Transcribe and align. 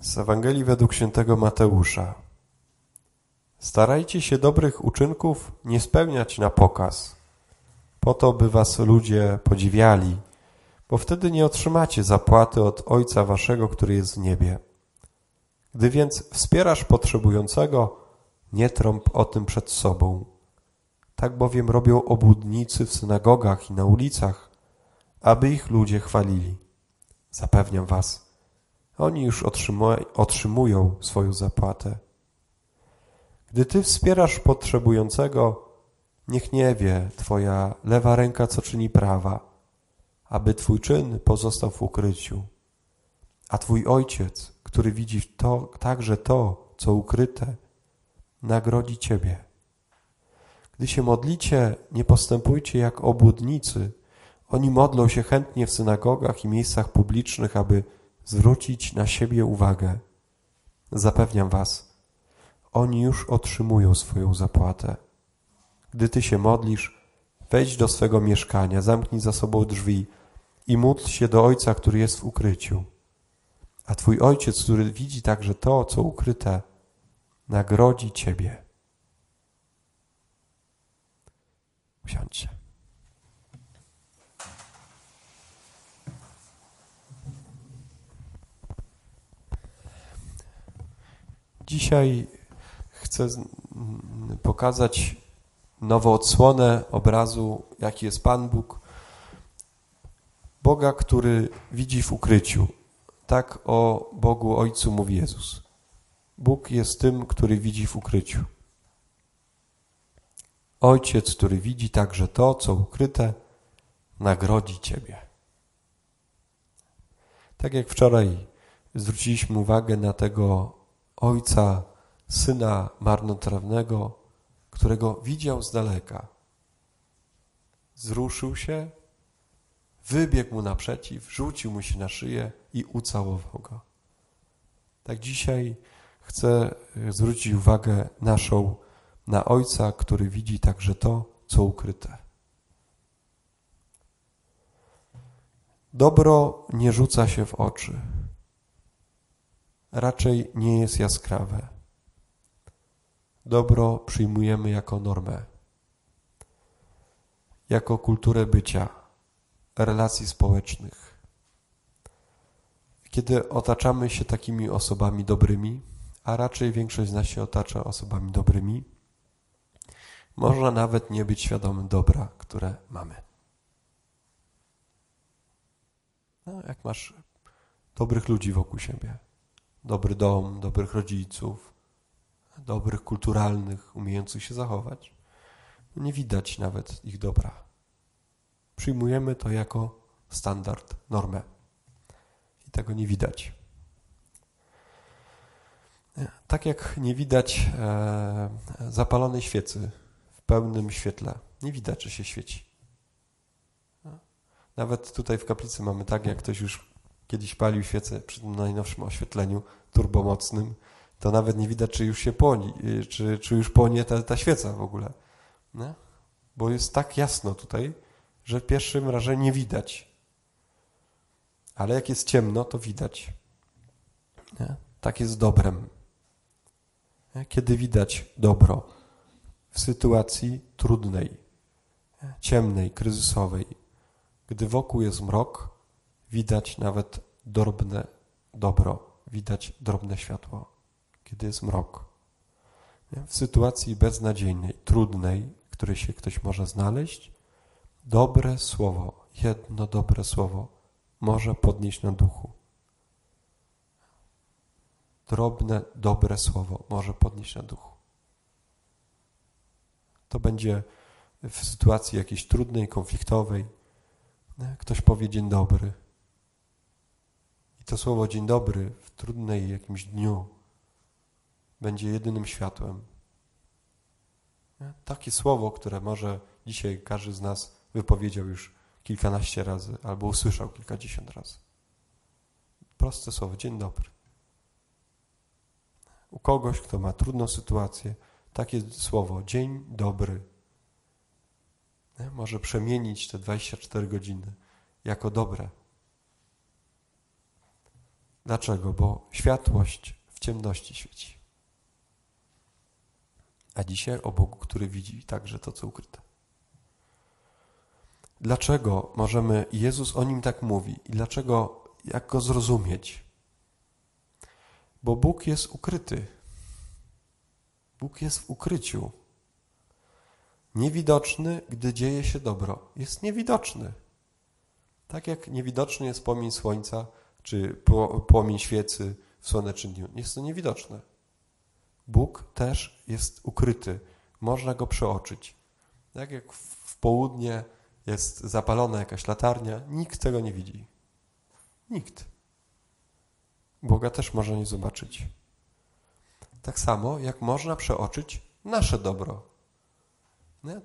Z 0.00 0.18
Ewangelii 0.18 0.64
według 0.64 0.94
świętego 0.94 1.36
Mateusza. 1.36 2.14
Starajcie 3.58 4.20
się 4.20 4.38
dobrych 4.38 4.84
uczynków 4.84 5.52
nie 5.64 5.80
spełniać 5.80 6.38
na 6.38 6.50
pokaz, 6.50 7.16
po 8.00 8.14
to, 8.14 8.32
by 8.32 8.50
was 8.50 8.78
ludzie 8.78 9.38
podziwiali, 9.44 10.16
bo 10.88 10.98
wtedy 10.98 11.30
nie 11.30 11.46
otrzymacie 11.46 12.04
zapłaty 12.04 12.62
od 12.62 12.82
Ojca 12.86 13.24
waszego, 13.24 13.68
który 13.68 13.94
jest 13.94 14.14
w 14.14 14.18
niebie. 14.18 14.58
Gdy 15.74 15.90
więc 15.90 16.30
wspierasz 16.30 16.84
potrzebującego, 16.84 17.96
nie 18.52 18.70
trąb 18.70 19.16
o 19.16 19.24
tym 19.24 19.44
przed 19.44 19.70
sobą. 19.70 20.24
Tak 21.16 21.36
bowiem 21.36 21.70
robią 21.70 22.04
obłudnicy 22.04 22.86
w 22.86 22.92
synagogach 22.92 23.70
i 23.70 23.74
na 23.74 23.84
ulicach, 23.84 24.50
aby 25.20 25.50
ich 25.50 25.70
ludzie 25.70 26.00
chwalili. 26.00 26.56
Zapewniam 27.30 27.86
was, 27.86 28.27
oni 28.98 29.24
już 29.24 29.44
otrzymują 30.14 30.94
swoją 31.00 31.32
zapłatę. 31.32 31.98
Gdy 33.52 33.64
ty 33.64 33.82
wspierasz 33.82 34.40
potrzebującego, 34.40 35.68
niech 36.28 36.52
nie 36.52 36.74
wie 36.74 37.10
twoja 37.16 37.74
lewa 37.84 38.16
ręka, 38.16 38.46
co 38.46 38.62
czyni 38.62 38.90
prawa, 38.90 39.40
aby 40.28 40.54
twój 40.54 40.80
czyn 40.80 41.18
pozostał 41.20 41.70
w 41.70 41.82
ukryciu. 41.82 42.42
A 43.48 43.58
twój 43.58 43.86
ojciec, 43.86 44.52
który 44.62 44.92
widzi 44.92 45.22
to, 45.22 45.70
także 45.78 46.16
to, 46.16 46.68
co 46.76 46.94
ukryte, 46.94 47.56
nagrodzi 48.42 48.98
ciebie. 48.98 49.44
Gdy 50.78 50.86
się 50.86 51.02
modlicie, 51.02 51.74
nie 51.92 52.04
postępujcie 52.04 52.78
jak 52.78 53.04
obłudnicy. 53.04 53.92
Oni 54.48 54.70
modlą 54.70 55.08
się 55.08 55.22
chętnie 55.22 55.66
w 55.66 55.70
synagogach 55.70 56.44
i 56.44 56.48
miejscach 56.48 56.92
publicznych, 56.92 57.56
aby 57.56 57.84
zwrócić 58.28 58.92
na 58.92 59.06
siebie 59.06 59.44
uwagę. 59.44 59.98
Zapewniam 60.92 61.48
was, 61.48 61.96
oni 62.72 63.00
już 63.00 63.24
otrzymują 63.24 63.94
swoją 63.94 64.34
zapłatę. 64.34 64.96
Gdy 65.90 66.08
ty 66.08 66.22
się 66.22 66.38
modlisz, 66.38 67.00
wejdź 67.50 67.76
do 67.76 67.88
swego 67.88 68.20
mieszkania, 68.20 68.82
zamknij 68.82 69.20
za 69.20 69.32
sobą 69.32 69.64
drzwi 69.64 70.06
i 70.66 70.76
módl 70.76 71.06
się 71.06 71.28
do 71.28 71.44
Ojca, 71.44 71.74
który 71.74 71.98
jest 71.98 72.20
w 72.20 72.24
ukryciu. 72.24 72.84
A 73.86 73.94
Twój 73.94 74.20
Ojciec, 74.20 74.62
który 74.62 74.92
widzi 74.92 75.22
także 75.22 75.54
to, 75.54 75.84
co 75.84 76.02
ukryte, 76.02 76.62
nagrodzi 77.48 78.12
Ciebie. 78.12 78.64
Usiądźcie. 82.04 82.57
Dzisiaj 91.68 92.26
chcę 92.88 93.28
pokazać 94.42 95.16
nową 95.80 96.12
odsłonę 96.12 96.84
obrazu, 96.90 97.62
jaki 97.78 98.06
jest 98.06 98.22
Pan 98.22 98.48
Bóg. 98.48 98.80
Boga, 100.62 100.92
który 100.92 101.48
widzi 101.72 102.02
w 102.02 102.12
ukryciu. 102.12 102.66
Tak 103.26 103.58
o 103.64 104.10
Bogu 104.12 104.56
Ojcu 104.56 104.92
mówi 104.92 105.16
Jezus. 105.16 105.62
Bóg 106.38 106.70
jest 106.70 107.00
tym, 107.00 107.26
który 107.26 107.58
widzi 107.58 107.86
w 107.86 107.96
ukryciu. 107.96 108.44
Ojciec, 110.80 111.34
który 111.34 111.58
widzi 111.58 111.90
także 111.90 112.28
to, 112.28 112.54
co 112.54 112.74
ukryte, 112.74 113.34
nagrodzi 114.20 114.78
Ciebie. 114.80 115.16
Tak 117.56 117.74
jak 117.74 117.88
wczoraj 117.88 118.46
zwróciliśmy 118.94 119.58
uwagę 119.58 119.96
na 119.96 120.12
tego 120.12 120.77
ojca 121.20 121.82
syna 122.28 122.90
marnotrawnego, 123.00 124.18
którego 124.70 125.14
widział 125.14 125.62
z 125.62 125.72
daleka. 125.72 126.26
Zwruszył 127.94 128.56
się, 128.56 128.90
wybiegł 130.06 130.54
mu 130.54 130.62
naprzeciw, 130.62 131.32
rzucił 131.32 131.70
mu 131.70 131.82
się 131.82 131.98
na 131.98 132.08
szyję 132.08 132.52
i 132.74 132.84
ucałował 132.84 133.62
go. 133.62 133.80
Tak 135.02 135.18
dzisiaj 135.18 135.76
chcę 136.20 136.74
zwrócić 137.08 137.52
uwagę 137.52 138.08
naszą 138.20 138.76
na 139.26 139.44
Ojca, 139.44 139.92
który 139.92 140.28
widzi 140.28 140.60
także 140.60 140.94
to, 140.94 141.24
co 141.46 141.62
ukryte. 141.62 142.18
Dobro 145.94 146.66
nie 146.72 146.92
rzuca 146.92 147.28
się 147.28 147.46
w 147.46 147.54
oczy 147.54 148.00
raczej 150.00 150.50
nie 150.54 150.80
jest 150.80 150.98
jaskrawe. 150.98 151.68
Dobro 153.46 153.98
przyjmujemy 153.98 154.70
jako 154.70 155.00
normę, 155.00 155.44
jako 157.68 157.98
kulturę 157.98 158.46
bycia, 158.46 158.88
relacji 159.78 160.26
społecznych. 160.26 161.18
Kiedy 163.10 163.48
otaczamy 163.48 164.10
się 164.10 164.24
takimi 164.24 164.70
osobami 164.70 165.24
dobrymi, 165.24 165.82
a 166.24 166.36
raczej 166.36 166.72
większość 166.72 167.10
z 167.10 167.14
nas 167.14 167.26
się 167.26 167.42
otacza 167.42 167.84
osobami 167.84 168.32
dobrymi, 168.32 168.84
można 170.36 170.70
nawet 170.70 171.10
nie 171.10 171.24
być 171.24 171.42
świadomym 171.42 171.88
dobra, 171.88 172.28
które 172.38 172.76
mamy. 172.90 173.14
No, 176.46 176.62
jak 176.68 176.84
masz 176.84 177.14
dobrych 177.96 178.28
ludzi 178.28 178.52
wokół 178.52 178.78
siebie, 178.78 179.18
dobry 179.84 180.14
dom, 180.14 180.60
dobrych 180.60 180.94
rodziców, 180.94 181.74
dobrych, 182.58 183.04
kulturalnych, 183.04 183.96
umiejących 183.96 184.44
się 184.44 184.54
zachować, 184.54 185.14
nie 185.96 186.12
widać 186.12 186.58
nawet 186.58 187.04
ich 187.04 187.18
dobra. 187.18 187.64
Przyjmujemy 188.76 189.34
to 189.34 189.50
jako 189.50 190.00
standard, 190.28 190.94
normę. 191.10 191.42
I 192.68 192.70
tego 192.70 192.92
nie 192.92 193.06
widać. 193.06 193.52
Tak 196.46 196.66
jak 196.66 196.96
nie 196.96 197.14
widać 197.14 197.70
e, 197.78 198.50
zapalonej 198.88 199.42
świecy 199.42 199.90
w 200.32 200.42
pełnym 200.42 200.90
świetle. 200.90 201.38
Nie 201.62 201.72
widać, 201.72 201.98
czy 201.98 202.10
się 202.10 202.24
świeci. 202.24 202.68
Nawet 204.76 205.12
tutaj 205.12 205.38
w 205.38 205.44
kaplicy 205.44 205.82
mamy 205.82 206.04
tak, 206.04 206.26
jak 206.26 206.38
ktoś 206.38 206.60
już 206.60 206.90
kiedyś 207.28 207.54
palił 207.54 207.82
świecę 207.82 208.20
przy 208.20 208.40
tym 208.40 208.56
najnowszym 208.56 209.04
oświetleniu 209.04 209.62
turbomocnym, 209.92 210.74
to 211.18 211.30
nawet 211.30 211.56
nie 211.56 211.68
widać, 211.68 211.90
czy 211.90 212.04
już 212.04 212.18
się 212.18 212.32
płoni, 212.32 212.72
y, 212.84 213.06
czy, 213.06 213.38
czy 213.38 213.54
już 213.54 213.70
płonie 213.70 214.04
ta, 214.04 214.22
ta 214.22 214.36
świeca 214.36 214.72
w 214.72 214.80
ogóle. 214.80 215.12
Nie? 215.74 215.94
Bo 216.56 216.70
jest 216.70 216.94
tak 216.94 217.16
jasno 217.16 217.54
tutaj, 217.54 217.92
że 218.44 218.60
w 218.60 218.66
pierwszym 218.66 219.08
razie 219.08 219.36
nie 219.36 219.52
widać. 219.52 220.08
Ale 221.74 221.94
jak 221.94 222.08
jest 222.08 222.26
ciemno, 222.26 222.64
to 222.64 222.78
widać. 222.78 223.32
Nie? 224.60 224.76
Tak 225.00 225.20
jest 225.20 225.38
dobrem. 225.38 225.88
Nie? 227.34 227.46
Kiedy 227.46 227.76
widać 227.76 228.24
dobro 228.36 228.88
w 229.70 229.80
sytuacji 229.80 230.60
trudnej, 230.76 231.36
ciemnej, 232.40 232.90
kryzysowej, 232.90 233.66
gdy 234.46 234.68
wokół 234.68 235.02
jest 235.02 235.20
mrok, 235.20 235.77
widać 236.30 236.78
nawet 236.78 237.20
drobne 237.46 238.06
dobro, 238.54 239.20
widać 239.26 239.72
drobne 239.80 240.18
światło, 240.18 240.72
kiedy 241.24 241.46
jest 241.46 241.62
mrok. 241.62 242.04
W 243.26 243.34
sytuacji 243.34 243.96
beznadziejnej, 243.96 244.74
trudnej, 244.74 245.52
w 245.68 245.70
której 245.70 245.96
się 245.96 246.12
ktoś 246.12 246.42
może 246.42 246.66
znaleźć, 246.66 247.32
dobre 248.04 248.58
słowo, 248.58 249.26
jedno 249.42 249.86
dobre 249.86 250.24
słowo 250.24 250.68
może 251.20 251.54
podnieść 251.54 252.02
na 252.02 252.12
duchu. 252.12 252.50
Drobne, 255.28 255.82
dobre 255.94 256.38
słowo 256.38 256.84
może 256.88 257.14
podnieść 257.14 257.54
na 257.54 257.62
duchu. 257.62 257.92
To 260.28 260.40
będzie 260.40 260.82
w 261.42 261.56
sytuacji 261.56 262.18
jakiejś 262.18 262.48
trudnej, 262.48 262.88
konfliktowej. 262.88 263.66
Ktoś 264.78 265.00
powie 265.00 265.28
dzień 265.28 265.48
dobry, 265.48 265.92
to 267.88 267.98
słowo 267.98 268.28
dzień 268.28 268.46
dobry 268.46 268.90
w 269.00 269.10
trudnej 269.10 269.70
jakimś 269.70 270.04
dniu 270.04 270.48
będzie 271.80 272.08
jedynym 272.08 272.46
światłem. 272.46 273.02
Takie 275.04 275.30
słowo, 275.30 275.70
które 275.70 276.00
może 276.00 276.40
dzisiaj 276.66 277.02
każdy 277.02 277.32
z 277.32 277.40
nas 277.40 277.76
wypowiedział 277.94 278.48
już 278.48 278.74
kilkanaście 279.02 279.64
razy 279.64 279.96
albo 280.02 280.26
usłyszał 280.26 280.68
kilkadziesiąt 280.68 281.30
razy. 281.30 281.58
Proste 282.96 283.32
słowo, 283.32 283.56
dzień 283.56 283.78
dobry. 283.78 284.10
U 286.30 286.38
kogoś, 286.38 286.80
kto 286.80 286.98
ma 286.98 287.12
trudną 287.12 287.48
sytuację, 287.48 288.14
takie 288.52 288.80
słowo, 288.90 289.42
dzień 289.42 289.84
dobry, 289.88 290.42
może 292.32 292.60
przemienić 292.60 293.28
te 293.28 293.38
24 293.38 294.06
godziny 294.06 294.52
jako 295.04 295.30
dobre. 295.30 295.68
Dlaczego? 298.48 298.92
Bo 298.92 299.28
światłość 299.32 300.14
w 300.30 300.38
ciemności 300.38 300.94
świeci. 300.94 301.38
A 303.74 303.84
dzisiaj 303.84 304.22
o 304.22 304.32
Bogu, 304.32 304.56
który 304.56 304.88
widzi 304.88 305.22
także 305.24 305.58
to, 305.58 305.72
co 305.72 305.86
ukryte. 305.86 306.20
Dlaczego 308.40 309.12
możemy, 309.16 309.66
Jezus 309.72 310.16
o 310.16 310.24
nim 310.24 310.40
tak 310.40 310.62
mówi 310.62 310.96
i 311.06 311.10
dlaczego, 311.10 311.84
jak 312.04 312.26
go 312.26 312.40
zrozumieć? 312.40 313.24
Bo 315.02 315.16
Bóg 315.16 315.46
jest 315.46 315.66
ukryty. 315.66 316.26
Bóg 318.00 318.22
jest 318.22 318.38
w 318.38 318.50
ukryciu. 318.50 319.10
Niewidoczny, 320.74 321.60
gdy 321.68 321.94
dzieje 321.94 322.24
się 322.24 322.40
dobro. 322.40 322.88
Jest 322.96 323.22
niewidoczny. 323.22 323.92
Tak 325.08 325.26
jak 325.26 325.48
niewidoczny 325.48 326.06
jest 326.06 326.24
płomień 326.24 326.50
słońca, 326.50 327.06
czy 327.48 327.82
płomień 328.28 328.58
świecy 328.58 329.14
w 329.40 329.48
słonecznym 329.48 329.92
dniu. 329.92 330.08
Jest 330.14 330.34
to 330.34 330.40
niewidoczne. 330.40 331.00
Bóg 332.06 332.44
też 332.54 333.02
jest 333.08 333.40
ukryty. 333.42 334.00
Można 334.40 334.74
go 334.74 334.86
przeoczyć. 334.86 335.54
Tak 336.12 336.30
jak 336.30 336.52
w 336.52 336.96
południe 336.96 337.64
jest 338.06 338.40
zapalona 338.40 338.98
jakaś 338.98 339.28
latarnia, 339.28 339.80
nikt 339.88 340.20
tego 340.20 340.40
nie 340.40 340.52
widzi. 340.52 340.86
Nikt. 341.90 342.24
Boga 343.82 344.10
też 344.10 344.34
można 344.34 344.56
nie 344.56 344.66
zobaczyć. 344.66 345.26
Tak 346.62 346.80
samo, 346.80 347.18
jak 347.18 347.42
można 347.42 347.76
przeoczyć 347.76 348.42
nasze 348.64 348.98
dobro. 348.98 349.42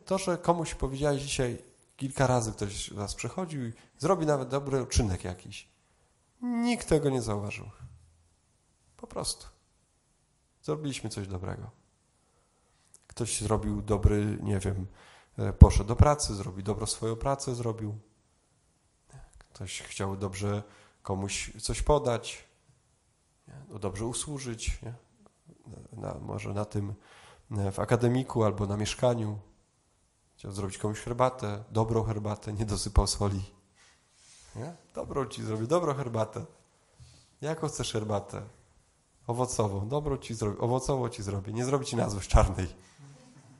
To, 0.05 0.17
że 0.17 0.37
komuś 0.37 0.75
powiedziałeś 0.75 1.21
dzisiaj 1.21 1.57
kilka 1.97 2.27
razy, 2.27 2.51
ktoś 2.51 2.89
z 2.89 2.93
was 2.93 3.15
przychodził 3.15 3.67
i 3.67 3.73
zrobi 3.97 4.25
nawet 4.25 4.49
dobry 4.49 4.83
uczynek 4.83 5.23
jakiś. 5.23 5.72
Nikt 6.43 6.89
tego 6.89 7.09
nie 7.09 7.21
zauważył. 7.21 7.69
Po 8.97 9.07
prostu. 9.07 9.47
Zrobiliśmy 10.61 11.09
coś 11.09 11.27
dobrego. 11.27 11.69
Ktoś 13.07 13.41
zrobił 13.41 13.81
dobry, 13.81 14.37
nie 14.41 14.59
wiem, 14.59 14.87
e, 15.37 15.53
poszedł 15.53 15.87
do 15.87 15.95
pracy, 15.95 16.35
zrobił 16.35 16.63
dobro 16.63 16.87
swoją 16.87 17.15
pracę, 17.15 17.55
zrobił. 17.55 17.99
Ktoś 19.37 19.81
chciał 19.81 20.17
dobrze 20.17 20.63
komuś 21.03 21.51
coś 21.61 21.81
podać, 21.81 22.47
nie? 23.47 23.79
dobrze 23.79 24.05
usłużyć, 24.05 24.81
nie? 24.81 24.93
Na, 25.93 26.13
może 26.13 26.53
na 26.53 26.65
tym, 26.65 26.93
e, 27.51 27.71
w 27.71 27.79
akademiku 27.79 28.43
albo 28.43 28.67
na 28.67 28.77
mieszkaniu. 28.77 29.39
Chciał 30.35 30.51
zrobić 30.51 30.77
komuś 30.77 30.99
herbatę, 30.99 31.63
dobrą 31.71 32.03
herbatę, 32.03 32.53
nie 32.53 32.65
dosypał 32.65 33.07
soli. 33.07 33.52
Nie? 34.55 34.75
Dobrą 34.95 35.25
ci 35.25 35.43
zrobię, 35.43 35.67
dobrą 35.67 35.93
herbatę. 35.93 36.45
Jaką 37.41 37.67
chcesz 37.67 37.93
herbatę? 37.93 38.41
Owocową. 39.27 39.87
Dobrą 39.87 40.17
ci 40.17 40.33
zrobię, 40.33 40.59
owocową 40.59 41.09
ci 41.09 41.23
zrobię. 41.23 41.53
Nie 41.53 41.65
zrobię 41.65 41.85
ci 41.85 41.95
nazwy 41.95 42.21
czarnej. 42.21 42.67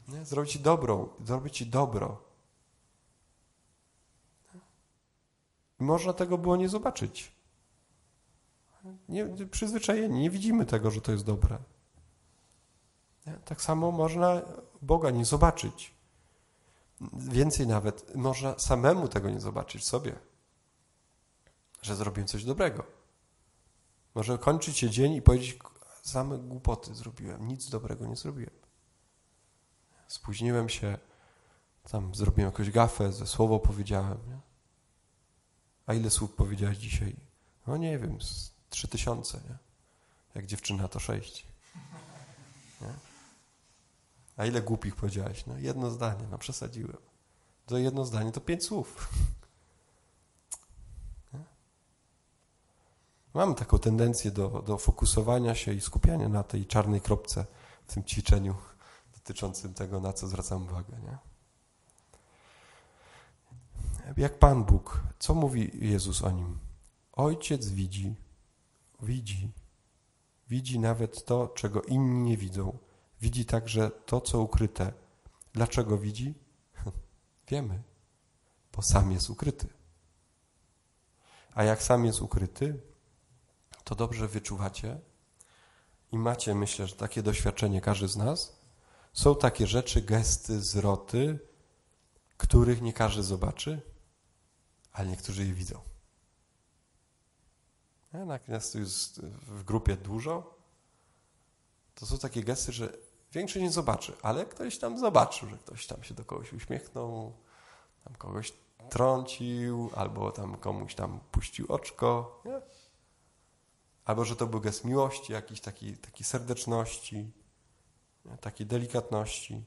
Nie? 0.07 0.25
Zrobię 0.25 0.47
ci 0.47 0.59
dobrą, 0.59 1.09
zrobię 1.25 1.51
ci 1.51 1.65
dobro. 1.65 2.21
I 5.79 5.83
można 5.83 6.13
tego 6.13 6.37
było 6.37 6.55
nie 6.55 6.69
zobaczyć. 6.69 7.31
Nie, 9.09 9.25
przyzwyczajeni, 9.51 10.19
nie 10.19 10.29
widzimy 10.29 10.65
tego, 10.65 10.91
że 10.91 11.01
to 11.01 11.11
jest 11.11 11.25
dobre. 11.25 11.57
Nie? 13.27 13.33
Tak 13.33 13.61
samo 13.61 13.91
można 13.91 14.41
Boga 14.81 15.09
nie 15.09 15.25
zobaczyć. 15.25 15.93
Więcej 17.13 17.67
nawet, 17.67 18.15
można 18.15 18.59
samemu 18.59 19.07
tego 19.07 19.29
nie 19.29 19.39
zobaczyć 19.39 19.85
sobie, 19.85 20.15
że 21.85 21.95
zrobiłem 21.95 22.27
coś 22.27 22.43
dobrego. 22.43 22.83
Może 24.15 24.37
kończyć 24.37 24.77
się 24.77 24.89
dzień 24.89 25.13
i 25.13 25.21
powiedzieć, 25.21 25.59
same 26.01 26.37
głupoty 26.37 26.95
zrobiłem, 26.95 27.47
nic 27.47 27.69
dobrego 27.69 28.05
nie 28.05 28.15
zrobiłem. 28.15 28.55
Spóźniłem 30.07 30.69
się, 30.69 30.97
tam 31.91 32.15
zrobiłem 32.15 32.51
jakąś 32.51 32.71
gafę, 32.71 33.11
ze 33.11 33.27
słowo 33.27 33.59
powiedziałem. 33.59 34.17
Nie? 34.27 34.39
A 35.85 35.93
ile 35.93 36.09
słów 36.09 36.31
powiedziałeś 36.31 36.77
dzisiaj? 36.77 37.15
No 37.67 37.77
nie 37.77 37.99
wiem, 37.99 38.17
trzy 38.69 38.87
tysiące, 38.87 39.41
nie? 39.49 39.57
Jak 40.35 40.45
dziewczyna 40.45 40.87
to 40.87 40.99
sześć. 40.99 41.47
Nie? 42.81 42.93
A 44.37 44.45
ile 44.45 44.61
głupich 44.61 44.95
powiedziałeś? 44.95 45.45
No 45.45 45.57
jedno 45.57 45.91
zdanie, 45.91 46.27
no 46.31 46.37
przesadziłem. 46.37 46.97
To 47.65 47.77
jedno 47.77 48.05
zdanie 48.05 48.31
to 48.31 48.41
pięć 48.41 48.63
słów. 48.63 49.09
Mam 53.33 53.55
taką 53.55 53.79
tendencję 53.79 54.31
do, 54.31 54.63
do 54.67 54.77
fokusowania 54.77 55.55
się 55.55 55.73
i 55.73 55.81
skupiania 55.81 56.29
na 56.29 56.43
tej 56.43 56.65
czarnej 56.65 57.01
kropce 57.01 57.45
w 57.87 57.93
tym 57.93 58.03
ćwiczeniu 58.03 58.55
dotyczącym 59.13 59.73
tego, 59.73 59.99
na 59.99 60.13
co 60.13 60.27
zwracam 60.27 60.63
uwagę. 60.63 60.97
Nie? 61.03 61.17
Jak 64.17 64.39
Pan 64.39 64.63
Bóg, 64.63 65.03
co 65.19 65.33
mówi 65.33 65.71
Jezus 65.73 66.21
o 66.21 66.31
nim? 66.31 66.59
Ojciec 67.13 67.69
widzi, 67.69 68.15
widzi, 69.01 69.51
widzi 70.49 70.79
nawet 70.79 71.25
to, 71.25 71.47
czego 71.47 71.81
inni 71.81 72.29
nie 72.29 72.37
widzą. 72.37 72.77
Widzi 73.21 73.45
także 73.45 73.91
to, 74.05 74.21
co 74.21 74.41
ukryte. 74.41 74.93
Dlaczego 75.53 75.97
widzi? 75.97 76.33
Wiemy, 77.49 77.83
bo 78.75 78.81
sam 78.81 79.11
jest 79.11 79.29
ukryty. 79.29 79.67
A 81.53 81.63
jak 81.63 81.83
sam 81.83 82.05
jest 82.05 82.21
ukryty, 82.21 82.81
to 83.83 83.95
dobrze 83.95 84.27
wyczuwacie 84.27 84.99
i 86.11 86.17
macie, 86.17 86.55
myślę, 86.55 86.87
że 86.87 86.95
takie 86.95 87.23
doświadczenie 87.23 87.81
każdy 87.81 88.07
z 88.07 88.15
nas. 88.15 88.59
Są 89.13 89.35
takie 89.35 89.67
rzeczy, 89.67 90.01
gesty, 90.01 90.61
zwroty, 90.61 91.39
których 92.37 92.81
nie 92.81 92.93
każdy 92.93 93.23
zobaczy, 93.23 93.81
ale 94.93 95.07
niektórzy 95.07 95.45
je 95.45 95.53
widzą. 95.53 95.81
Jak 98.27 98.47
nas 98.47 98.71
tu 98.71 98.79
jest 98.79 99.21
w 99.21 99.63
grupie 99.63 99.95
dużo, 99.95 100.57
to 101.95 102.05
są 102.05 102.17
takie 102.17 102.43
gesty, 102.43 102.71
że 102.71 102.93
większość 103.31 103.63
nie 103.63 103.71
zobaczy, 103.71 104.13
ale 104.21 104.45
ktoś 104.45 104.77
tam 104.77 104.99
zobaczył, 104.99 105.49
że 105.49 105.57
ktoś 105.57 105.87
tam 105.87 106.03
się 106.03 106.13
do 106.13 106.25
kogoś 106.25 106.53
uśmiechnął, 106.53 107.33
tam 108.03 108.15
kogoś 108.15 108.53
trącił, 108.89 109.89
albo 109.95 110.31
tam 110.31 110.57
komuś 110.57 110.95
tam 110.95 111.19
puścił 111.31 111.65
oczko. 111.69 112.41
Nie? 112.45 112.61
Albo 114.05 114.25
że 114.25 114.35
to 114.35 114.47
był 114.47 114.59
gest 114.59 114.85
miłości, 114.85 115.33
jakiejś 115.33 115.61
takiej, 115.61 115.97
takiej 115.97 116.25
serdeczności, 116.25 117.31
takiej 118.41 118.67
delikatności. 118.67 119.63